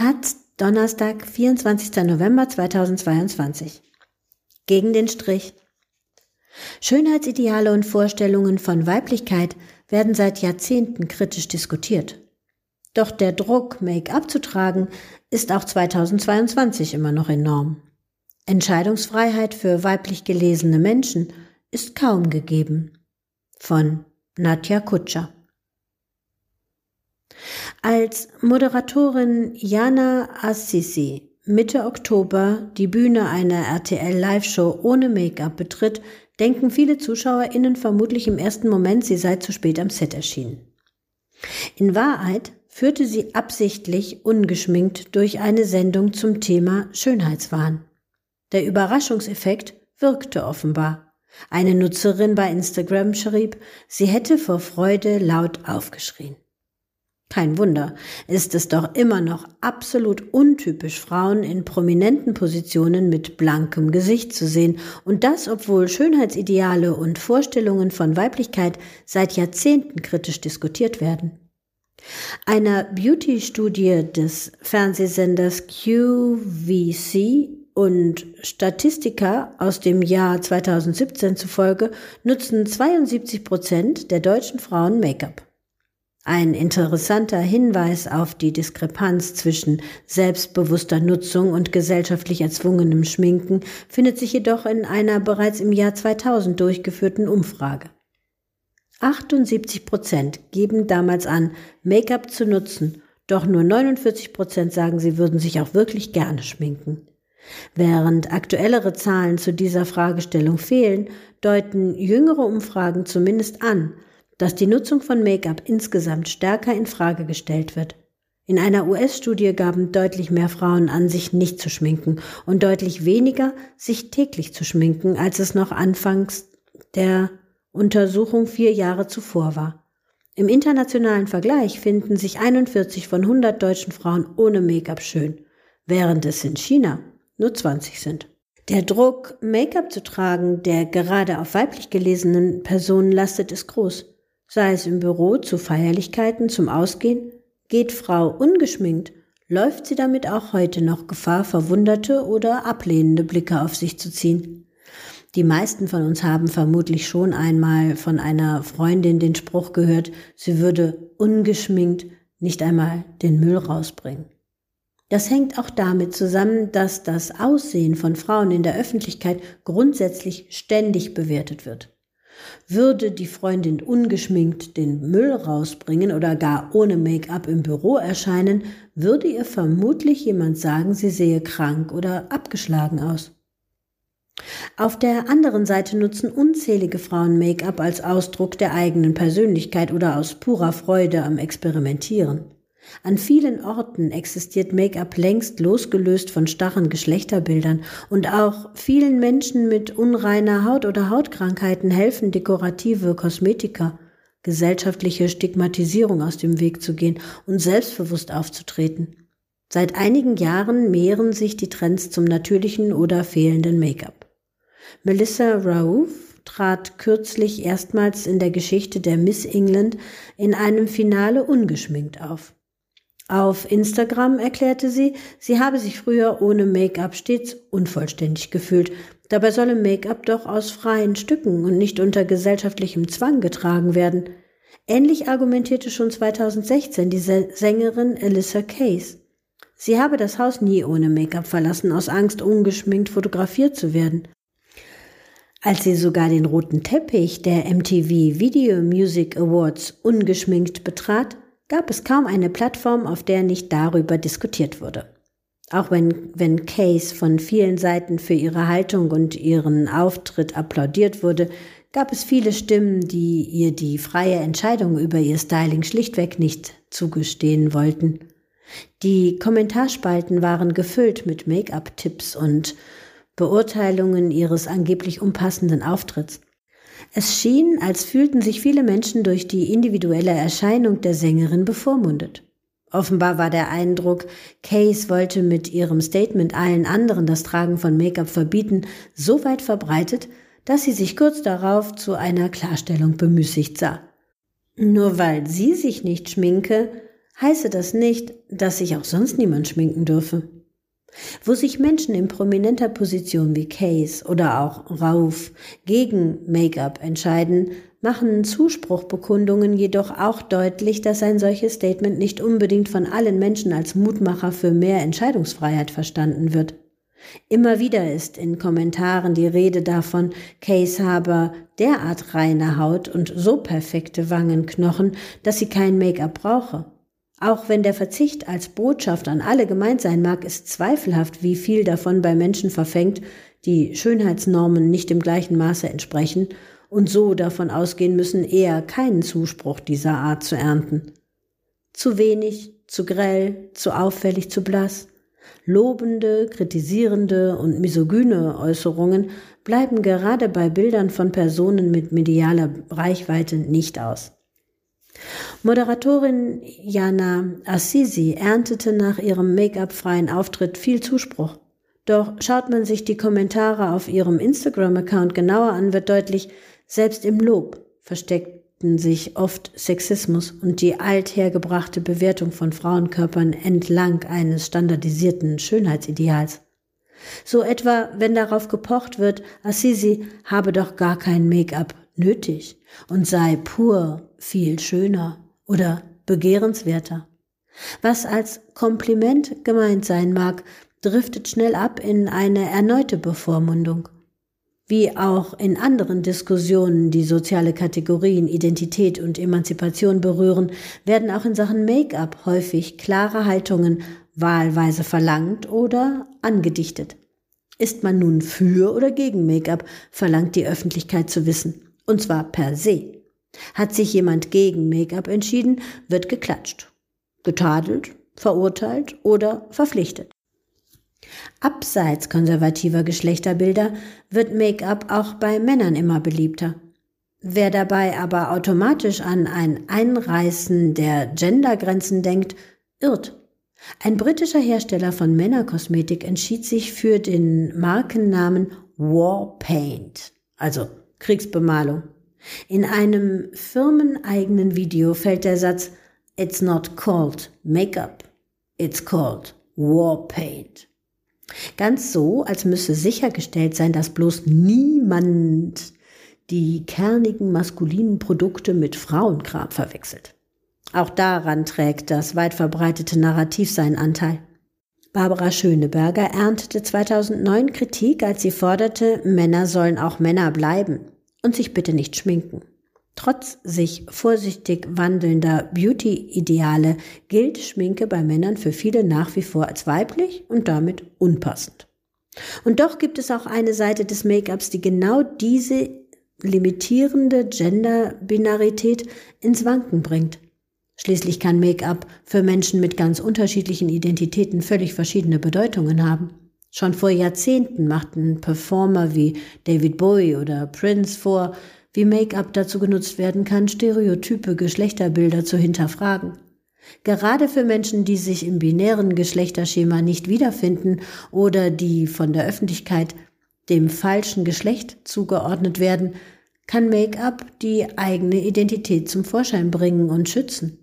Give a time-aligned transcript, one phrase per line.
[0.00, 2.04] Taz, Donnerstag, 24.
[2.04, 3.82] November 2022.
[4.64, 5.52] Gegen den Strich.
[6.80, 9.56] Schönheitsideale und Vorstellungen von Weiblichkeit
[9.88, 12.18] werden seit Jahrzehnten kritisch diskutiert.
[12.94, 14.88] Doch der Druck, Make-up zu tragen,
[15.28, 17.82] ist auch 2022 immer noch enorm.
[18.46, 21.30] Entscheidungsfreiheit für weiblich gelesene Menschen
[21.72, 22.92] ist kaum gegeben.
[23.58, 24.06] Von
[24.38, 25.30] Nadja Kutscher.
[27.82, 36.02] Als Moderatorin Jana Assisi Mitte Oktober die Bühne einer RTL Live-Show ohne Make-up betritt,
[36.38, 40.58] denken viele ZuschauerInnen vermutlich im ersten Moment, sie sei zu spät am Set erschienen.
[41.74, 47.84] In Wahrheit führte sie absichtlich ungeschminkt durch eine Sendung zum Thema Schönheitswahn.
[48.52, 51.14] Der Überraschungseffekt wirkte offenbar.
[51.48, 53.56] Eine Nutzerin bei Instagram schrieb,
[53.88, 56.36] sie hätte vor Freude laut aufgeschrien.
[57.32, 57.94] Kein Wunder,
[58.26, 64.48] ist es doch immer noch absolut untypisch, Frauen in prominenten Positionen mit blankem Gesicht zu
[64.48, 71.38] sehen, und das, obwohl Schönheitsideale und Vorstellungen von Weiblichkeit seit Jahrzehnten kritisch diskutiert werden.
[72.46, 81.92] Einer Beauty-Studie des Fernsehsenders QVC und Statistika aus dem Jahr 2017 zufolge
[82.24, 85.49] nutzen 72 Prozent der deutschen Frauen Make-up.
[86.24, 94.34] Ein interessanter Hinweis auf die Diskrepanz zwischen selbstbewusster Nutzung und gesellschaftlich erzwungenem Schminken findet sich
[94.34, 97.88] jedoch in einer bereits im Jahr 2000 durchgeführten Umfrage.
[99.00, 105.38] 78 Prozent geben damals an, Make-up zu nutzen, doch nur 49 Prozent sagen, sie würden
[105.38, 107.06] sich auch wirklich gerne schminken.
[107.74, 111.08] Während aktuellere Zahlen zu dieser Fragestellung fehlen,
[111.40, 113.94] deuten jüngere Umfragen zumindest an,
[114.40, 117.94] dass die Nutzung von Make-up insgesamt stärker in Frage gestellt wird.
[118.46, 123.52] In einer US-Studie gaben deutlich mehr Frauen an, sich nicht zu schminken und deutlich weniger,
[123.76, 126.48] sich täglich zu schminken, als es noch anfangs
[126.94, 127.28] der
[127.70, 129.84] Untersuchung vier Jahre zuvor war.
[130.36, 135.44] Im internationalen Vergleich finden sich 41 von 100 deutschen Frauen ohne Make-up schön,
[135.84, 137.00] während es in China
[137.36, 138.26] nur 20 sind.
[138.70, 144.06] Der Druck, Make-up zu tragen, der gerade auf weiblich gelesenen Personen lastet, ist groß
[144.52, 147.30] sei es im Büro zu Feierlichkeiten, zum Ausgehen,
[147.68, 149.12] geht Frau ungeschminkt,
[149.46, 154.66] läuft sie damit auch heute noch Gefahr, verwunderte oder ablehnende Blicke auf sich zu ziehen.
[155.36, 160.58] Die meisten von uns haben vermutlich schon einmal von einer Freundin den Spruch gehört, sie
[160.58, 162.06] würde ungeschminkt
[162.40, 164.24] nicht einmal den Müll rausbringen.
[165.10, 171.14] Das hängt auch damit zusammen, dass das Aussehen von Frauen in der Öffentlichkeit grundsätzlich ständig
[171.14, 171.90] bewertet wird.
[172.68, 178.64] Würde die Freundin ungeschminkt den Müll rausbringen oder gar ohne Make-up im Büro erscheinen,
[178.94, 183.32] würde ihr vermutlich jemand sagen, sie sehe krank oder abgeschlagen aus.
[184.76, 190.34] Auf der anderen Seite nutzen unzählige Frauen Make-up als Ausdruck der eigenen Persönlichkeit oder aus
[190.34, 192.44] purer Freude am Experimentieren.
[193.02, 199.96] An vielen Orten existiert Make-up längst losgelöst von starren Geschlechterbildern und auch vielen Menschen mit
[199.96, 203.98] unreiner Haut oder Hautkrankheiten helfen dekorative Kosmetika,
[204.42, 209.16] gesellschaftliche Stigmatisierung aus dem Weg zu gehen und selbstbewusst aufzutreten.
[209.72, 214.26] Seit einigen Jahren mehren sich die Trends zum natürlichen oder fehlenden Make-up.
[215.04, 216.08] Melissa Raouf
[216.44, 219.96] trat kürzlich erstmals in der Geschichte der Miss England
[220.36, 222.54] in einem Finale ungeschminkt auf.
[223.30, 228.90] Auf Instagram erklärte sie, sie habe sich früher ohne Make-up stets unvollständig gefühlt.
[229.28, 234.30] Dabei solle Make-up doch aus freien Stücken und nicht unter gesellschaftlichem Zwang getragen werden.
[234.88, 239.18] Ähnlich argumentierte schon 2016 die Sängerin Alyssa Case.
[239.76, 244.26] Sie habe das Haus nie ohne Make-up verlassen, aus Angst, ungeschminkt fotografiert zu werden.
[245.62, 251.36] Als sie sogar den roten Teppich der MTV Video Music Awards ungeschminkt betrat,
[251.70, 255.06] gab es kaum eine Plattform, auf der nicht darüber diskutiert wurde.
[255.70, 261.48] Auch wenn, wenn Case von vielen Seiten für ihre Haltung und ihren Auftritt applaudiert wurde,
[261.92, 267.72] gab es viele Stimmen, die ihr die freie Entscheidung über ihr Styling schlichtweg nicht zugestehen
[267.72, 268.18] wollten.
[269.04, 272.74] Die Kommentarspalten waren gefüllt mit Make-up-Tipps und
[273.36, 276.40] Beurteilungen ihres angeblich unpassenden Auftritts.
[277.12, 282.44] Es schien, als fühlten sich viele Menschen durch die individuelle Erscheinung der Sängerin bevormundet.
[282.92, 284.26] Offenbar war der Eindruck,
[284.62, 288.82] Case wollte mit ihrem Statement allen anderen das Tragen von Make-up verbieten,
[289.14, 290.28] so weit verbreitet,
[290.64, 294.00] dass sie sich kurz darauf zu einer Klarstellung bemüßigt sah.
[294.76, 296.90] Nur weil sie sich nicht schminke,
[297.40, 300.42] heiße das nicht, dass sich auch sonst niemand schminken dürfe.
[301.44, 305.52] Wo sich Menschen in prominenter Position wie Case oder auch Rauf
[305.84, 313.06] gegen Make-up entscheiden, machen Zuspruchbekundungen jedoch auch deutlich, dass ein solches Statement nicht unbedingt von
[313.06, 316.74] allen Menschen als Mutmacher für mehr Entscheidungsfreiheit verstanden wird.
[317.48, 320.30] Immer wieder ist in Kommentaren die Rede davon,
[320.62, 326.86] Case habe derart reine Haut und so perfekte Wangenknochen, dass sie kein Make-up brauche.
[327.42, 331.84] Auch wenn der Verzicht als Botschaft an alle gemeint sein mag, ist zweifelhaft, wie viel
[331.84, 333.22] davon bei Menschen verfängt,
[333.64, 336.48] die Schönheitsnormen nicht im gleichen Maße entsprechen
[336.90, 341.12] und so davon ausgehen müssen, eher keinen Zuspruch dieser Art zu ernten.
[341.94, 345.08] Zu wenig, zu grell, zu auffällig, zu blass.
[345.64, 349.30] Lobende, kritisierende und misogyne Äußerungen
[349.64, 354.32] bleiben gerade bei Bildern von Personen mit medialer Reichweite nicht aus.
[355.62, 361.58] Moderatorin Jana Assisi erntete nach ihrem Make-up-freien Auftritt viel Zuspruch.
[362.06, 366.48] Doch schaut man sich die Kommentare auf ihrem Instagram-Account genauer an, wird deutlich,
[366.86, 374.66] selbst im Lob versteckten sich oft Sexismus und die althergebrachte Bewertung von Frauenkörpern entlang eines
[374.66, 376.62] standardisierten Schönheitsideals.
[377.44, 382.78] So etwa, wenn darauf gepocht wird, Assisi habe doch gar kein Make-up nötig
[383.08, 387.26] und sei pur viel schöner oder begehrenswerter.
[388.02, 390.64] Was als Kompliment gemeint sein mag,
[391.00, 394.08] driftet schnell ab in eine erneute Bevormundung
[394.90, 400.72] wie auch in anderen Diskussionen, die soziale Kategorien, Identität und Emanzipation berühren,
[401.04, 404.02] werden auch in Sachen Make-up häufig klare Haltungen
[404.34, 407.16] wahlweise verlangt oder angedichtet.
[407.78, 411.89] Ist man nun für oder gegen Make-up, verlangt die Öffentlichkeit zu wissen.
[412.10, 413.22] Und zwar per se.
[413.74, 416.90] Hat sich jemand gegen Make-up entschieden, wird geklatscht,
[417.44, 420.32] getadelt, verurteilt oder verpflichtet.
[421.60, 423.94] Abseits konservativer Geschlechterbilder
[424.28, 426.74] wird Make-up auch bei Männern immer beliebter.
[427.42, 432.56] Wer dabei aber automatisch an ein Einreißen der Gendergrenzen denkt,
[432.98, 433.40] irrt.
[434.02, 440.88] Ein britischer Hersteller von Männerkosmetik entschied sich für den Markennamen War Paint, also
[441.20, 442.02] Kriegsbemalung.
[442.66, 445.92] In einem firmeneigenen Video fällt der Satz
[446.36, 448.24] It's not called Make-up,
[448.78, 450.88] it's called War Paint.
[451.76, 455.92] Ganz so, als müsse sichergestellt sein, dass bloß niemand
[456.48, 460.34] die kernigen maskulinen Produkte mit Frauenkram verwechselt.
[460.92, 464.40] Auch daran trägt das weit verbreitete Narrativ seinen Anteil.
[465.12, 471.00] Barbara Schöneberger erntete 2009 Kritik, als sie forderte, Männer sollen auch Männer bleiben
[471.42, 472.60] und sich bitte nicht schminken.
[473.16, 476.96] Trotz sich vorsichtig wandelnder Beauty-Ideale
[477.26, 481.88] gilt Schminke bei Männern für viele nach wie vor als weiblich und damit unpassend.
[482.64, 485.90] Und doch gibt es auch eine Seite des Make-ups, die genau diese
[486.40, 489.08] limitierende Gender-Binarität
[489.40, 490.38] ins Wanken bringt.
[491.02, 496.28] Schließlich kann Make-up für Menschen mit ganz unterschiedlichen Identitäten völlig verschiedene Bedeutungen haben.
[496.70, 501.56] Schon vor Jahrzehnten machten Performer wie David Bowie oder Prince vor,
[501.94, 506.34] wie Make-up dazu genutzt werden kann, stereotype Geschlechterbilder zu hinterfragen.
[507.02, 513.14] Gerade für Menschen, die sich im binären Geschlechterschema nicht wiederfinden oder die von der Öffentlichkeit
[513.70, 516.14] dem falschen Geschlecht zugeordnet werden,
[516.66, 520.79] kann Make-up die eigene Identität zum Vorschein bringen und schützen.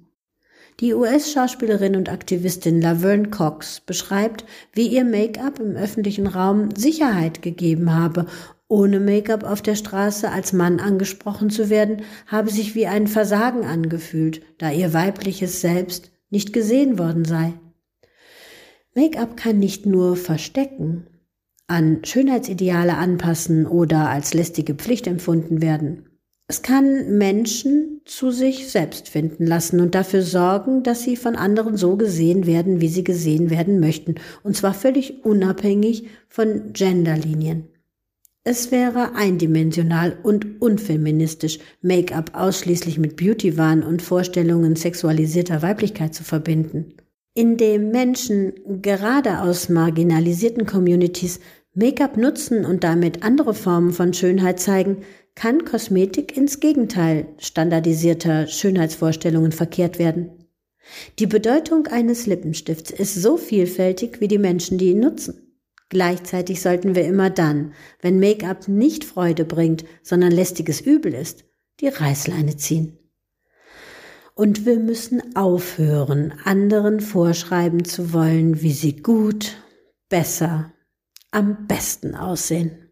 [0.79, 7.93] Die US-Schauspielerin und Aktivistin Laverne Cox beschreibt, wie ihr Make-up im öffentlichen Raum Sicherheit gegeben
[7.93, 8.27] habe
[8.69, 13.63] ohne Make-up auf der Straße als Mann angesprochen zu werden, habe sich wie ein Versagen
[13.63, 17.53] angefühlt, da ihr weibliches Selbst nicht gesehen worden sei.
[18.93, 21.07] Make-up kann nicht nur verstecken,
[21.67, 26.06] an Schönheitsideale anpassen oder als lästige Pflicht empfunden werden.
[26.49, 31.75] Es kann Menschen zu sich selbst finden lassen und dafür sorgen, dass sie von anderen
[31.75, 37.67] so gesehen werden, wie sie gesehen werden möchten, und zwar völlig unabhängig von Genderlinien.
[38.45, 46.93] Es wäre eindimensional und unfeministisch, Make-up ausschließlich mit Beauty-Wahn und Vorstellungen sexualisierter Weiblichkeit zu verbinden.
[47.33, 51.41] Indem Menschen gerade aus marginalisierten Communities
[51.79, 55.03] Make-up nutzen und damit andere Formen von Schönheit zeigen,
[55.35, 60.31] kann Kosmetik ins Gegenteil standardisierter Schönheitsvorstellungen verkehrt werden.
[61.19, 65.55] Die Bedeutung eines Lippenstifts ist so vielfältig wie die Menschen, die ihn nutzen.
[65.89, 71.45] Gleichzeitig sollten wir immer dann, wenn Make-up nicht Freude bringt, sondern lästiges Übel ist,
[71.79, 72.97] die Reißleine ziehen.
[74.33, 79.57] Und wir müssen aufhören, anderen vorschreiben zu wollen, wie sie gut,
[80.09, 80.73] besser,
[81.31, 82.86] am besten aussehen.